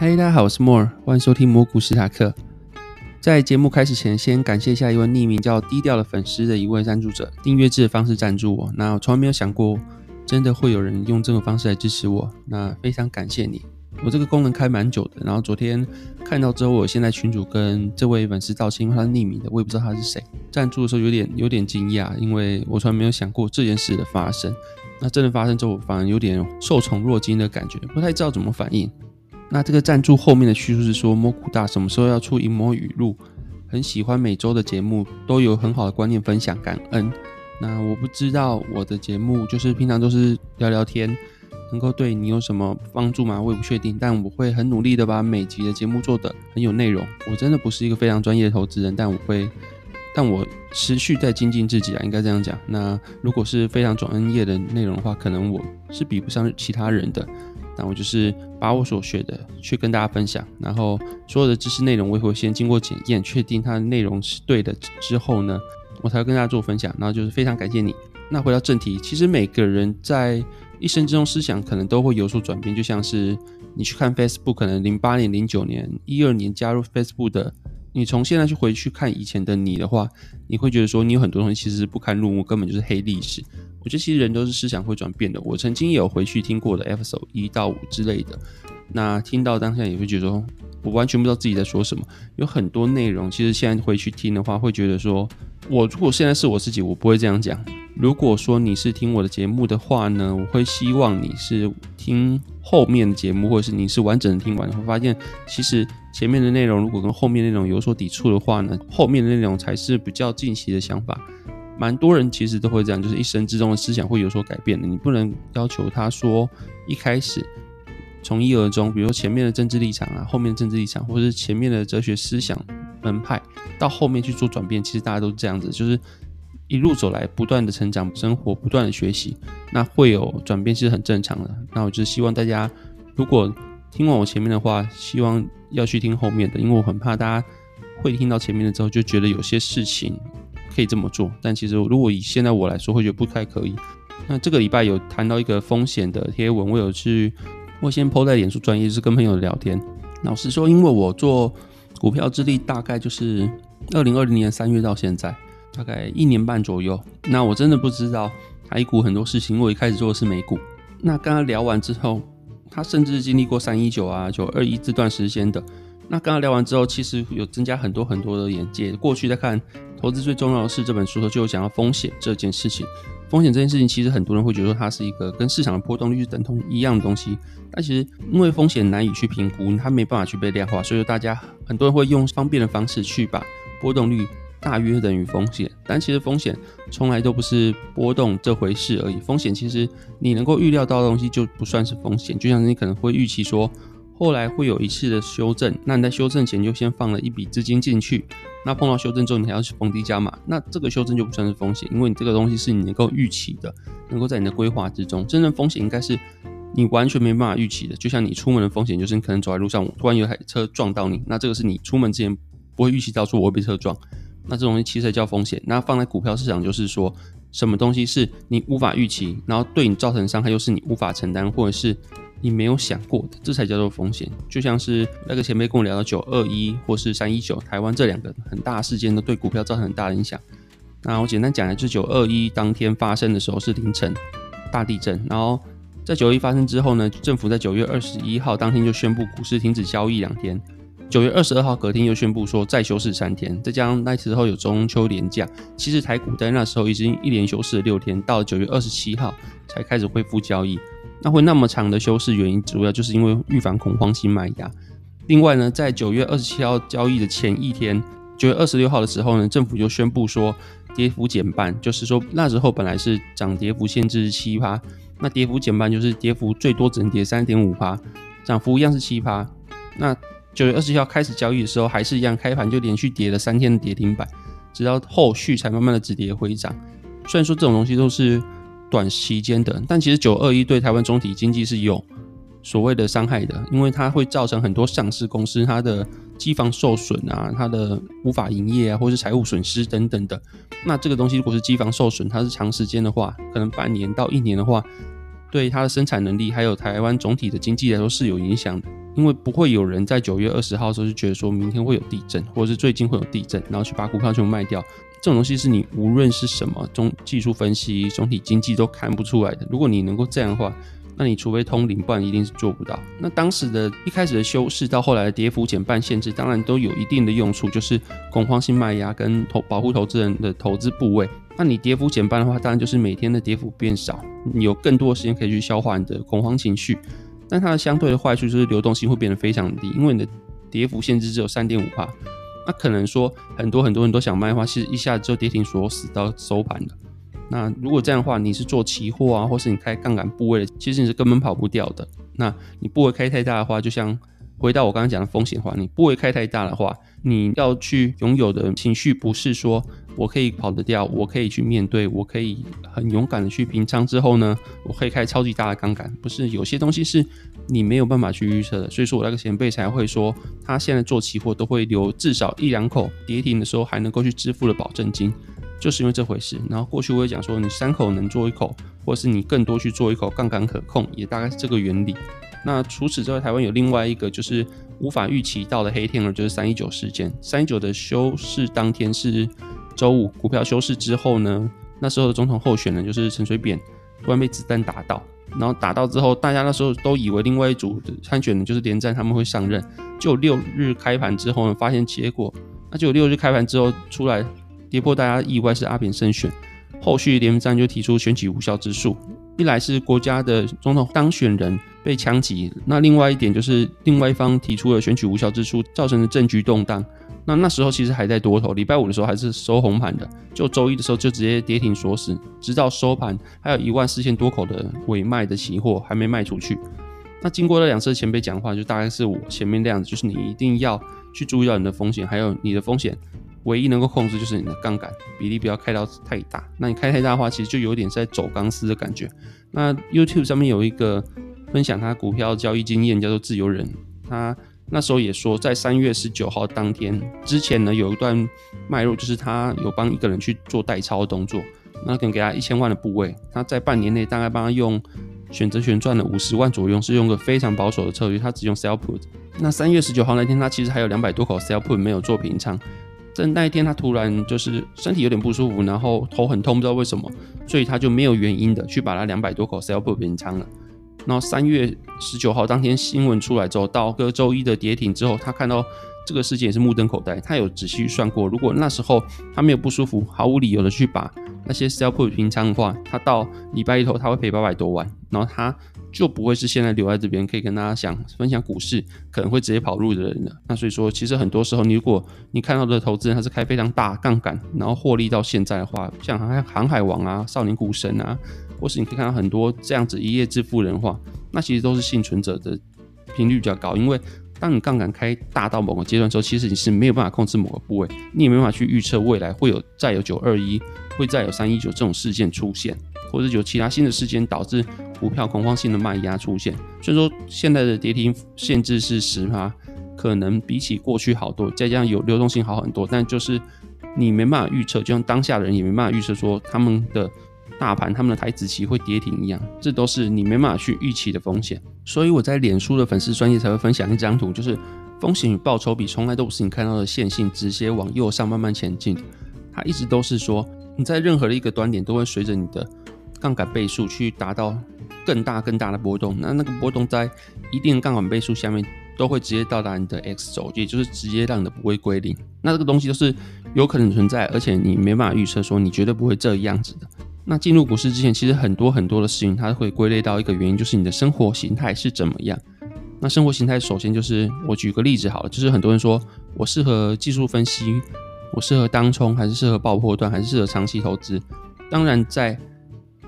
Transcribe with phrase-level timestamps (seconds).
[0.00, 2.34] 嗨，大家好，我是莫尔，欢迎收听蘑菇史塔克。
[3.20, 8.72] 在节目开始前，先感谢下一位匿名叫低调的粉丝的一位赞助者，订阅制的方式赞助我。
[8.76, 9.78] 那我从来没有想过，
[10.24, 13.60] 真的会有人用这种方式来支持我，那非常感谢你。
[14.02, 15.86] 我这个功能开蛮久的，然后昨天
[16.24, 20.24] 看到之后，我现在群主跟这位粉丝道歉，因为他是匿名的，我也不知道他是谁。
[20.50, 24.50] 赞助的时候有点有点惊讶，因为我从来没有想过这件事的发生。
[24.98, 28.90] 那真的发生之后，反而有点受宠若惊的感觉，不太知道怎么反应。
[29.50, 33.16] 那这个赞助后面的叙述是说，蘑菇大什么时候要出银魔语录？
[33.66, 37.12] 很喜欢每周的节目，都有很好的观念分享，感恩。
[37.60, 41.16] 那我不知道我的节目就是平常都是聊聊天，
[41.70, 43.40] 能够对你有什么帮助吗？
[43.40, 47.06] 我也不确定，但我会很努力的把每集的节目做得很有内容。
[47.30, 49.48] 我真的不是一个非常专业的投资人，但我会，
[50.14, 52.58] 但我持续在精进自己啊，应该这样讲。
[52.66, 55.60] 那如果是非常专业的内容的话，可能我
[55.90, 57.28] 是比不上其他人的。
[57.80, 65.58] 那我就是把我所学的去跟大家分享，然后所有的知识内容我也会先经过检验，确定它的内容是对的之后呢，
[66.02, 66.94] 我才会跟大家做分享。
[66.98, 67.94] 然后就是非常感谢你。
[68.30, 70.44] 那回到正题，其实每个人在
[70.78, 73.36] 一生之中思想可能都会有所转变，就像是
[73.74, 77.54] 你去看 Facebook，可能零八年、零九年、一二年加入 Facebook 的。
[77.92, 80.08] 你从现在去回去看以前的你的话，
[80.46, 83.42] 你会觉得说你有很多东西其实是不堪入目，根本就是黑历史。
[83.82, 85.40] 我觉得其实人都是思想会转变的。
[85.42, 88.38] 我曾经有回去听过的 episode 一到五之类的，
[88.92, 90.44] 那听到当下也会觉得说，
[90.82, 92.04] 我完全不知道自己在说什么。
[92.36, 95.28] 有很多内容其实现在回去听的话，会觉得说，
[95.68, 97.58] 我如果现在是我自己，我不会这样讲。
[97.96, 105.14] 如果说你是听我的节目的话呢，我会希望你是听后面的节目，或者是你是完整的听完，会发现
[105.46, 111.20] 其实前面的内容如果跟后面内容有所抵触的话呢，后面的内容才是比较近期的想法。
[111.80, 114.86] 蛮多人其实都会这样，就是一生之中的思想会有所改变的。
[114.86, 116.46] 你不能要求他说
[116.86, 117.42] 一开始
[118.22, 122.62] 从一而终，比如说前面的政治立场啊，后面的政治立场，或者是前面的哲学思想
[123.02, 123.40] 门派，
[123.78, 124.84] 到后面去做转变。
[124.84, 125.98] 其实大家都是这样子，就是。
[126.72, 129.36] 一路走来，不断的成长，生活不断的学习，
[129.72, 131.52] 那会有转变，是很正常的。
[131.72, 132.70] 那我就希望大家，
[133.16, 133.52] 如果
[133.90, 137.44] 听完我前面的话，希望要去听后面的，因为我很怕大家
[138.00, 140.16] 会听到前面的之后，就觉得有些事情
[140.74, 143.74] 可以这么做，但其实如果以现在我来说，会觉得不太可以。
[144.26, 147.32] 那这个礼拜有谈到一个风险的贴文，我有去，
[147.80, 149.80] 我先抛在脸书专业，是跟朋友聊天。
[150.22, 151.52] 老实说，因为我做
[151.98, 153.50] 股票之力大概就是
[153.92, 155.34] 二零二零年三月到现在。
[155.72, 158.28] 大概一年半左右，那我真的不知道
[158.68, 159.60] 台股很多事情。
[159.60, 160.58] 我一开始做的是美股，
[161.00, 162.20] 那跟他聊完之后，
[162.68, 165.62] 他甚至经历过三一九啊、九二一这段时间的。
[166.08, 168.92] 那刚刚聊完之后，其实有增加很多很多的眼界。
[168.94, 169.58] 过去在看
[170.00, 172.86] 投资最重要的是这本书的，就有讲到风险这件事情。
[173.28, 177.38] 风险这件事情，其实很多人会觉得它是一个跟市场的波动率是等同一样的东西。
[177.70, 183.44] 但其实因为风险难以去评估，它没办法去被量化，所以说大家很多人会用方便的方式去把
[183.80, 184.26] 波动率。
[184.62, 186.54] 大约等于风险，但其实风险
[186.90, 189.18] 从来都不是波动这回事而已。
[189.20, 189.88] 风险其实
[190.18, 192.38] 你能够预料到的东西就不算是风险。
[192.38, 193.70] 就像你可能会预期说，
[194.20, 198.26] 后来会有一次的修正，那你在修正前就先放了一笔资金进去，
[198.66, 203.74] 那碰到修正之后你还要去逢低加码，那这个修正就不算是风险，因为你这个东西是你能够预期的，
[204.10, 205.26] 能够在你的规划之中。
[205.26, 206.20] 真正风险应该是
[206.74, 207.96] 你完全没办法预期的。
[207.96, 212.36] 就像你出门的风险，就是你可能走在路上，突然有台车撞到你，那这个是你出门之前
[212.76, 213.96] 不会预期到说我会被车撞。
[214.46, 215.62] 那这东西其实才叫风险。
[215.64, 217.14] 那放在股票市场，就是说
[217.52, 221.96] 什么东西是你无法预期，然后对你造成伤害又是你无法承担，或者是
[222.40, 224.30] 你没有想过的，这才叫做风险。
[224.48, 230.40] 就像是那个前辈跟我聊到九二一或是三一九台湾这两个很大事件，都对股票造成很大的影响。
[231.02, 234.14] 那我简单讲一下，就九二一当天发生的时候是凌晨
[234.72, 235.58] 大地震，然后
[236.04, 240.60] 在九一发生之后呢，政府在九月二十一号当天就宣布股市停止交易两天。
[241.08, 249.34] 九月二十二号，隔天又宣布说再休市三天，再加上那时候有中秋连假，其实台股在那时候已经一连休市了六天，到九月二十七号
[249.66, 250.78] 才开始恢复交易。
[251.22, 254.70] 那会那么长的休市原因，主要就是因为预防恐慌性卖压。
[255.26, 258.02] 另外呢，在九月二十七号交易的前一天，
[258.36, 260.54] 九月二十六号的时候呢，政府就宣布说
[260.94, 264.80] 跌幅减半，就是说那时候本来是涨跌幅限制是七趴，
[265.18, 267.98] 那跌幅减半就是跌幅最多只能跌三点五趴，
[268.44, 269.48] 涨幅一样是七趴，
[269.96, 270.16] 那。
[270.52, 274.26] 九月二十七号开始交易的时候，还是一样开盘就连续跌了三天的跌停板，
[274.72, 276.74] 直到后续才慢慢的止跌回涨。
[277.28, 278.42] 虽然说这种东西都是
[278.90, 282.04] 短期间的，但其实九二一对台湾总体经济是有
[282.62, 286.06] 所谓的伤害的，因为它会造成很多上市公司它的
[286.36, 290.40] 机房受损啊，它的无法营业啊，或是财务损失等等的。
[290.84, 294.82] 那这个东西如果是机房受损，它是长时间的话，可能半年到一年的话，
[295.50, 298.88] 对它的生产能力还有台湾总体的经济来说是有影响的。
[299.16, 304.82] 因为不会有人在九月二十号的时候就觉得说明天会有地震，或者是最近会有地震，然后去把股票全部卖掉。
[305.20, 309.66] 这种东西是你无论是什么中技术分析、总体经济都看不出来的。
[309.70, 310.74] 如果你能够这样的话，
[311.16, 312.98] 那你除非通灵，不然一定是做不到。
[313.18, 318.00] 那当时的一开始的修饰到后来的跌幅减半限制，当然都有一定的用处，就是
[318.32, 321.28] 恐慌性卖压跟投保护投资人的投资部位。
[321.58, 324.24] 那你跌幅减半的话，当然就是每天的跌幅变少，
[324.54, 326.96] 你有更多的时间可以去消化你的恐慌情绪。
[327.46, 330.26] 但它的相对的坏处就是流动性会变得非常低，因为你的
[330.70, 332.08] 跌幅限制只有三点五帕。
[332.70, 336.94] 那可能说很多很多人都想卖的话，是一下子就跌停锁死到收盘的。
[337.48, 342.06] 那如果这样的话，你是做期货啊，或是你开杠杆部位的，其实你是根本跑不掉的。
[342.36, 344.16] 那你部位开太大的话，就像
[344.56, 349.84] 回到我刚刚讲的风险话，你部位开太大的话，你要去拥有的情绪不是说
[350.14, 357.26] 我可以跑得掉，我可以去面对，我可以很勇敢的去平仓之后呢，我可以开超级大的杠杆，不是有些东西是
[357.70, 358.90] 你没有办法去预测的。
[358.90, 360.34] 所以说我那个前辈才会说，
[360.64, 365.32] 他现在做期货都会留至少一两口跌停的时候还能够去支付的保证金。
[365.80, 372.14] 就是因为这回事，然后过去我也讲说，你三口能做一口，或是你更多去做一口，杠杆可控，也大概是这个原理。
[372.66, 374.66] 那除此之外，台湾有另外一个就是
[374.98, 377.32] 无法预期到的黑天鹅，就是三一九事件。
[377.40, 379.48] 三一九的休市当天是
[379.96, 383.80] 周五，股票休市之后呢，那时候的总统候选人就是陈水扁，
[384.22, 385.22] 突然被子弹打到，
[385.58, 389.82] 然后打到之后，大家那时候都以为另外一组参选人就是连战他们会上任。
[390.18, 392.52] 就六日开盘之后呢，发现结果，
[392.90, 394.44] 那就六日开盘之后出来。
[394.90, 396.50] 跌破大家意外是阿扁胜选，
[397.00, 399.16] 后续连战就提出选举无效之诉。
[399.56, 407.04] 一来是国家的总统当选人被枪击，那另外一点就是另外一方提出了选举无效之诉，造成的政局动荡。
[407.50, 416.78] 那那时候其实还在多头，礼拜五的时候还是收红盘的，就周一的时候就直接跌停锁死，直到收盘还有一万四千多口的尾卖的期货还没卖出去。
[417.42, 421.00] 那经过了两次前辈讲话，就大概是我前面那样子，就是你一定要
[421.34, 423.18] 去注意到你的风险，还有你的风险。
[423.64, 426.64] 唯一能够控制就是你的杠杆比例不要开到太大。
[426.78, 429.28] 那你开太大的话，其实就有点在走钢丝的感觉。
[429.72, 431.22] 那 YouTube 上面有一个
[431.72, 433.88] 分享他股票交易经验，叫做自由人。
[434.28, 434.56] 他
[434.90, 438.48] 那时候也说，在三月十九号当天之前呢，有一段
[438.88, 441.62] 脉络，就是他有帮一个人去做代抄动作，
[442.04, 445.00] 那可能给他一千万的部位，他在半年内大概帮他用
[445.50, 449.22] 选择权赚了五十万左右，是用个非常保守的策略，他只用 Sell Put。
[449.58, 452.78] 那三月十九号那天，他其实还有两百多口 Sell Put 没有做平仓。
[453.32, 457.30] 在那一天他突然就是身体有点不舒服，然后头很痛，不知道为什么，
[457.66, 460.66] 所以他就没有原因的去把他两百多口 sell put 平仓了。
[461.26, 465.84] 然后三月十九号当天新闻出来之后，到个周一的跌停之后，他看到
[466.26, 467.40] 这个事件也是目瞪口呆。
[467.40, 469.22] 他有仔细算过，如果那时候
[469.54, 471.30] 他没有不舒服，毫无理由的去把
[471.66, 475.06] 那些 sell put 平仓的话，他到礼拜一头他会赔八百多万。
[475.30, 475.74] 然后他。
[476.12, 479.00] 就不会是现在留在这边可以跟大家想分享股市
[479.30, 480.50] 可能会直接跑路的人了。
[480.66, 482.20] 那所以说，其实很多时候，你如果
[482.50, 488.36] 你看到的投资人他是开非常大杠杆，然后获利到现在的话，像航航海王啊、少年股神啊，
[488.80, 491.18] 或是你可以看到很多这样子一夜致富人话，
[491.50, 492.78] 那其实都是幸存者的
[493.36, 493.94] 频率比较高。
[493.96, 494.18] 因为
[494.58, 500.80] 当你杠杆开大到某个阶段之后，其实你是没有办法控制某个部位，你也没办法去预测未来会有再有九二一，
[501.16, 502.96] 会再有三一九这种事件出现，
[503.30, 504.84] 或者有其他新的事件导致。
[505.20, 509.70] 股票恐慌性的卖压出现，所以说现在的跌停限制是十趴，
[510.16, 513.60] 可能比起过去好多，再加上有流动性好很多，但就是
[514.16, 517.30] 你没办法预测，就像当下的人也没办法预测说他们的
[517.80, 521.80] 大盘、他们的台子期会跌停一样，这都是你没办法去预期的风险。
[522.04, 524.78] 所以我在脸书的粉丝专业才会分享一张图，就是
[525.18, 529.16] 风险与报酬比从来都不是你看到的线性直接往右上慢慢前进，
[529.72, 532.86] 它一直都是说你在任何的一个端点都会随着你的
[533.40, 534.76] 杠杆倍数去达到。
[535.26, 537.30] 更大更大的波动，那那个波动在
[537.70, 538.84] 一定杠杆倍数下面，
[539.18, 542.34] 都会直接到达你的 X 轴，也就是直接让你的不会归零。
[542.62, 543.32] 那这个东西都是
[543.74, 547.06] 有可能存在，而且你没办法预测说你绝对不会这样子的。
[547.44, 552.58] 那进入股市之前，其实很多很多的事情，它会归类到一个原因，就是你的生活形态是怎么样。
[553.20, 556.20] 那生活形态首先就是我举个例子好了，就是很多人说
[556.54, 558.00] 我适合技术分析，
[558.54, 561.40] 我适合当冲，还是适合爆破段，还是适合长期投资？
[561.90, 562.58] 当然在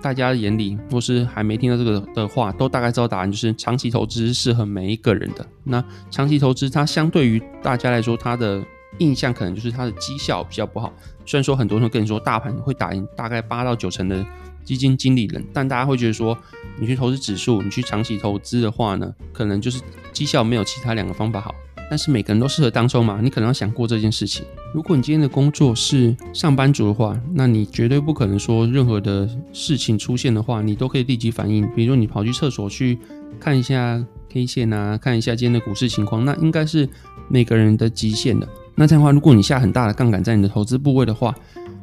[0.00, 5.46] 大家眼里，或是还没听到这个的话，都大概知道答案，就是长期投资适合每一个人的。
[5.64, 8.64] 那长期投资，它相对于大家来说，它的
[8.98, 10.92] 印象可能就是它的绩效比较不好。
[11.24, 14.24] 虽然说很多人会跟你说大盘会打赢大概八到九成的
[14.64, 16.36] 基金经理人，但大家会觉得说，
[16.78, 19.80] 你去投资指数，你去长期投资的话呢，可能就是
[20.12, 21.54] 绩效没有其他两个方法好。
[21.90, 23.20] 但是每个人都适合当冲嘛？
[23.22, 24.46] 你可能要想过这件事情。
[24.72, 31.68] 如果你今天的工作是上班族的话，那你绝对不可能说任何的事情出现的话，你都可以立即反应。
[31.74, 32.98] 比如说你跑去厕所去
[33.38, 36.88] 看一下 K 线啊，看一下今天的股市情况，那应该是
[37.28, 38.48] 每个人的极限的。
[38.74, 41.34] 那这样的话，如果你下很大的杠杆在你的投资部位的话，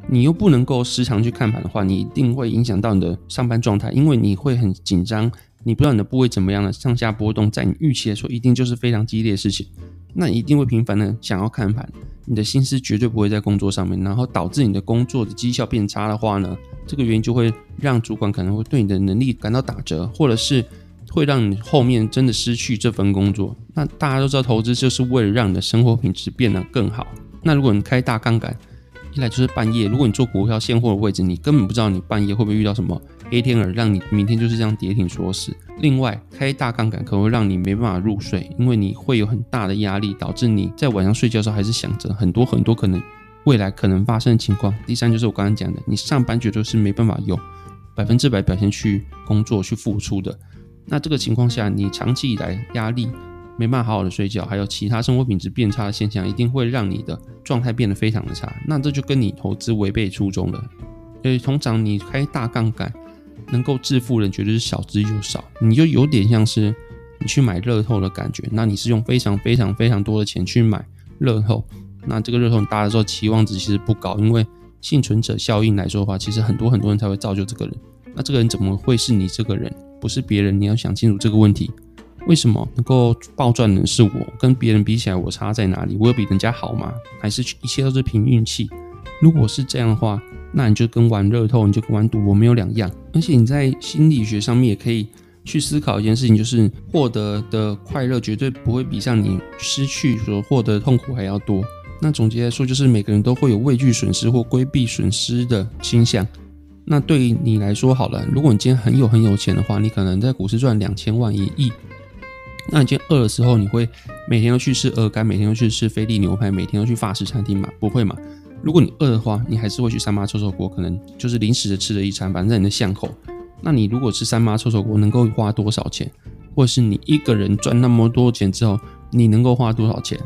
[0.08, 5.30] 你又不能够时常去看盘的话，你一定会影响到你的上班状态，因为你会很紧张，
[5.62, 9.66] 你不知道你的部位怎么样了，上下波动，在你预期来说，一定就是非常激烈的事情。
[10.12, 11.88] 那一定会频繁的想要看盘，
[12.24, 20.64] 你的心思绝对不会在工作上面，然后导致你的工作的绩效变差的话呢，这个原因就会让主管可能会对你的能力感到打折，或者是
[21.10, 23.56] 会让你后面真的失去这份工作。
[23.74, 27.06] 那大家都知道，投资就是为了让你的生活品质变得更好。
[27.42, 28.56] 那如果你开大杠杆，
[29.12, 35.52] 一来就是半夜，如果你做股票现货的位置，你根本不知道你半夜会不会遇到什么黑天鹅，让你明天就是这样跌停锁死。
[35.80, 43.02] 另外，开大杠杆可能会让你没办法入睡，因为你会有很大的压力，导致你在晚上睡觉的时候还是想着很多很多可能
[43.44, 44.72] 未来可能发生的情况。
[44.86, 47.36] 第三就是我刚刚讲的，你上班绝对是没办法用
[47.96, 50.38] 百分之百表现去工作去付出的。
[50.90, 53.08] 那这个情况下，你长期以来压力。
[53.56, 58.50] 没办法好好的睡觉，还有其他生活品质变差的现象，一定会让你的状态变得非常的差。
[58.66, 60.64] 那这就跟你投资违背初衷了。
[61.22, 62.90] 所以通常你开大杠杆
[63.50, 65.44] 能够致富人绝对是少之又少。
[65.60, 66.74] 你就有点像是
[67.18, 68.42] 你去买乐透的感觉。
[68.50, 70.82] 那你是用非常非常非常多的钱去买
[71.18, 71.62] 乐透，
[72.06, 74.46] 那这个乐透你大的时候期望值其实不高，因为
[74.80, 77.76] 幸存者效应来说的话，其实很多很多人才会造就这个人。
[78.14, 79.70] 那这个人怎么会是你这个人，
[80.00, 80.60] 不是别人？
[80.60, 81.70] 你要想清楚这个问题。
[82.26, 84.10] 为什么能够暴赚的是我？
[84.38, 85.96] 跟别人比起来，我差在哪里？
[85.98, 86.92] 我有比人家好吗？
[87.20, 88.68] 还是一切都是凭运气？
[89.22, 92.90] 如果是这样的话，那你就跟玩乐透，你就跟玩赌博没有两样。
[93.14, 95.06] 而且你在心理学上面也可以
[95.44, 101.64] 去思考一件事情，就是获得的快乐绝对不会比上你失去所获得痛苦还要多。
[102.02, 106.26] 那总结来说，就是每个人都会有畏惧损失或规避损失的倾向。
[106.92, 111.70] 那对于你来说，好了，如果你今天很有很有钱的话，你可能在股市赚两千万一亿。
[112.68, 113.88] 那你今天饿的时候，你会
[114.28, 117.68] 每天都去吃鹅肝，每天都去吃菲力牛排，每天都去法式餐厅吗？
[117.78, 118.16] 不会嘛。
[118.60, 123.08] 如果你饿的话，你还是会去三妈臭臭锅，可能就是临时的吃了一餐，反正在你的巷口。
[123.62, 126.10] 那你如果吃三妈臭臭锅，能够花多少钱？
[126.56, 128.76] 或是你一个人赚那么多钱之后，
[129.12, 130.18] 你能够花多少钱？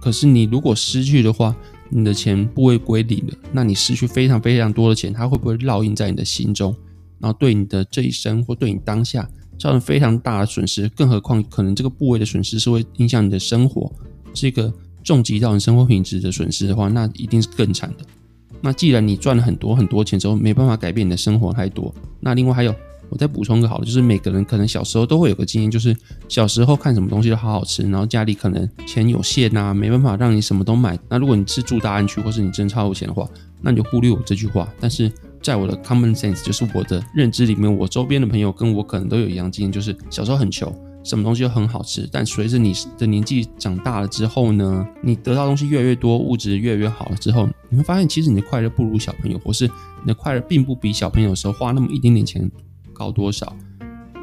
[0.00, 1.56] 可是你如果失去的话，
[1.88, 3.36] 你的钱不会归零的。
[3.52, 6.74] 那你失去非常非常多的钱，它会不会烙印在你的心中，
[7.18, 9.28] 然后对你的这一生或对你当下？
[9.56, 13.90] 造成非常大的损失，更何况可能这个部位的损失是会影响你的生活，
[14.34, 14.70] 是一个
[15.04, 18.04] 重击到你生活品质的损失的话，那一定是更惨的。
[18.60, 22.74] 那既然你赚了很多很多钱之后，没办法改变你的生活太多，那另外还有，
[23.14, 25.96] 我再补充个好的，就是每个人可能小时候都会有个经验，就是
[26.28, 30.98] 小时候看什么东西都好好吃，然后家里可能钱有限呐，没办法让你什么都买。
[31.08, 33.24] 那如果你是住大安区，或是你真超有钱的话，
[33.62, 34.68] 那你就忽略我这句话。
[34.80, 35.08] 但是
[35.40, 42.08] 在我的 common sense，就是我的认知里面，我周边的朋友跟我可能都有一样经验，就是小时候很穷，什么东西都很好吃。
[42.10, 49.66] 但随着你的年纪长大了之后呢，你得到东西越来越多，物质越来越好了之后，你会发现其实你的快乐不如小朋友，或是
[50.02, 52.50] 你的快乐并不比小朋友的时候花那么一点点钱
[52.94, 53.54] 高多少。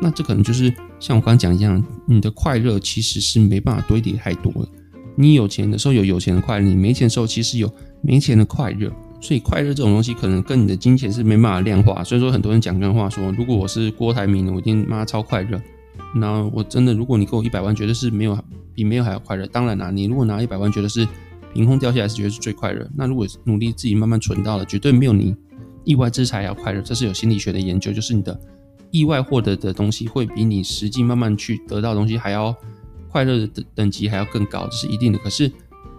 [0.02, 4.68] 那这可能就是像我刚刚讲一样，你的快乐其实是没办法堆叠太多的。
[5.16, 8.92] 你有钱的时候有有钱的快乐，你没钱的时候其实有没钱的快乐。
[9.24, 12.04] 所以快乐这种东西，可能跟你的金钱是没办法量化。
[12.04, 15.62] 所以说，很多人讲这话说，如果我是郭台铭，我一定妈超快乐。
[16.16, 18.36] 那我真的，如果你给我一百万，绝对是没有
[18.74, 19.46] 比没有还要快乐。
[19.46, 21.08] 当然啦，你如果拿一百万，觉得是
[21.54, 22.90] 凭空掉下来，是觉得是最快乐。
[22.96, 25.36] 那如果努力自己慢慢存到了，绝对没有你
[25.84, 26.82] 意外之财要快乐。
[26.82, 28.38] 这是有心理学的研究，就是你的
[28.92, 32.56] 意外获得的东西，会比你实际慢慢去得到的东西还要
[33.10, 35.20] 快乐的等级还要更高，这是一定的。
[35.20, 35.52] 可是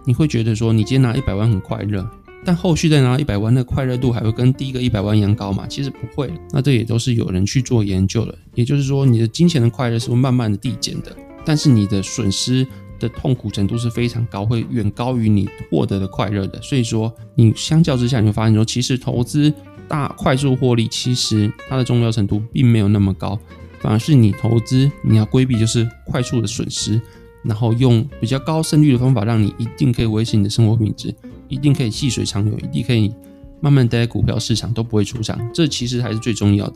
[0.05, 2.09] 你会觉得说，你今天拿一百万很快乐。
[2.45, 5.65] 但后续再拿一百万，那快乐度还会跟第一个一百万一样高吗？
[5.65, 6.29] 其实不会。
[6.51, 8.37] 那这也都是有人去做研究的。
[8.53, 12.67] 也就是说，你的金钱的快乐是会慢慢的递减的，但是你的损失
[12.99, 16.61] 的痛苦程度是非常高，会远高于你获得的快乐的。
[16.61, 19.53] 所以说，你相较之下，你会发现说，其实投资
[19.93, 23.39] 大快速获利，其实它的重要程度并没有那么高，
[23.79, 26.99] 反而是你投资你要规避就是快速的损失。
[27.43, 31.13] 然后用比较高胜率的方法，让你一定可以维持你的生活品质，
[31.47, 33.13] 一定可以细水长流，一定可以
[33.61, 35.39] 慢慢待在股票市场都不会出场。
[35.53, 36.75] 这其实还是最重要的。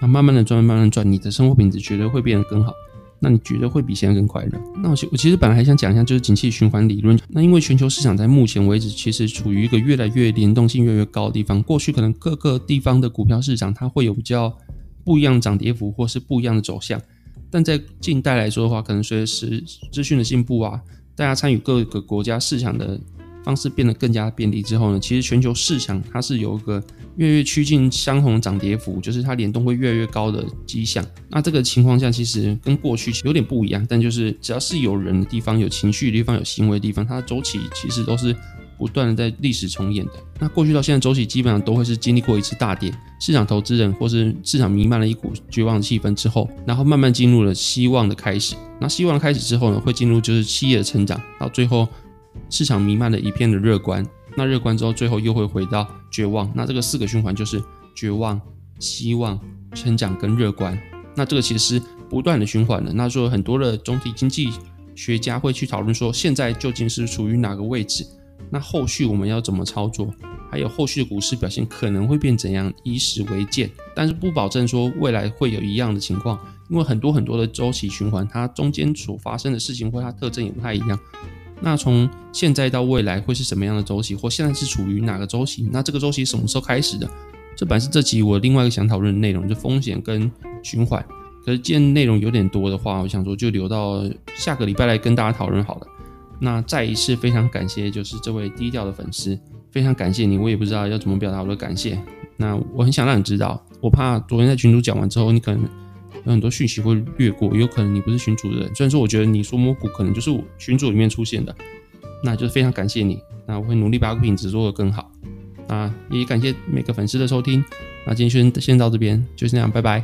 [0.00, 2.72] 那慢慢的赚，慢慢赚，你的生活品质绝对会变得更好。
[3.20, 4.52] 那你觉得会比现在更快乐。
[4.82, 7.18] 那我我其实本来还想讲一下，就是景气循环理论。
[7.28, 11.62] 那因为全球市场在目前为止其实处于一个越来越联动性越来越高的地方。
[11.62, 14.56] 过去可能各个地方的股票市场它会有比较
[15.04, 17.00] 不一样涨跌幅，或是不一样的走向。
[17.50, 20.80] 但在近代来说的话，可能随着时资讯的进步啊，
[21.16, 23.00] 大家参与各个国家市场的
[23.48, 26.82] 方式变得更加便利之后呢，其实全球市场它是有一个
[27.16, 31.02] 越越趋近相同的涨跌幅，就是它联动会越来越高的迹象。
[31.30, 38.36] 那这个情况下，其实跟过去有点不一样，但就是只要是有人的地方、有情绪的地方、有行为的地方，它的周期其实都是。
[38.78, 48.54] 不断的在历史重演的，那过去到现在周期基本上都会是经历过一次大跌，市场投资人或是市场弥漫了一股绝望的气氛之后，然后慢慢进入了希望的开始。
[48.80, 51.88] 那希望开始之后呢，会进入就是企业的成长，到最后
[52.50, 54.04] 市场弥漫了一片的热观。
[54.36, 56.50] 那热观之后，最后又会回到绝望。
[56.54, 57.62] 那这个四个循环就是
[57.94, 58.40] 绝望、
[58.78, 59.38] 希望、
[59.74, 60.78] 成长跟乐观。
[61.16, 62.92] 那这个其实不断的循环的。
[62.92, 64.50] 那说很多的总体经济
[64.94, 68.06] 学家会去讨论说，现在究竟是处于哪个位置？
[68.50, 70.14] 那后续我们要怎么操作？
[70.50, 72.72] 还有后续的股市表现可能会变怎样？
[72.82, 76.38] 以史为鉴，但是不保证说未来会有一样的情况，
[76.70, 80.98] 因为很多很多的周期循环，它中间所发生的事情或它特征也不太一样。
[81.60, 84.14] 那从现在到未来会是什么样的周期？
[84.14, 85.68] 或现在是处于哪个周期？
[85.72, 87.08] 那这个周期什么时候开始的？
[87.56, 90.30] 这本是这集我另外一个想讨论的内容，就风险跟
[90.62, 91.04] 循环。
[91.44, 94.04] 可是既然内容有点多的话，我想说就留到
[94.36, 95.86] 下个礼拜来跟大家讨论好了。
[96.38, 99.36] 那再一次非常感谢，就是这位低调的粉丝，
[99.72, 100.38] 非常感谢你。
[100.38, 101.98] 我也不知道要怎么表达我的感谢。
[102.36, 105.60] 那我很想让你知道，我怕昨天在群主讲完之后，你可能
[106.24, 108.74] 有很多讯息会略过，有可能你不是群主的人。
[108.74, 111.54] 虽然说我觉得你说摸骨可能就是我群主里面出现的，
[112.22, 113.22] 那就是非常感谢你。
[113.46, 115.10] 那我会努力把品质做得更好。
[115.68, 117.62] 啊，也感谢每个粉丝的收听。
[118.06, 120.02] 那今天先先到这边，就是这样，拜拜。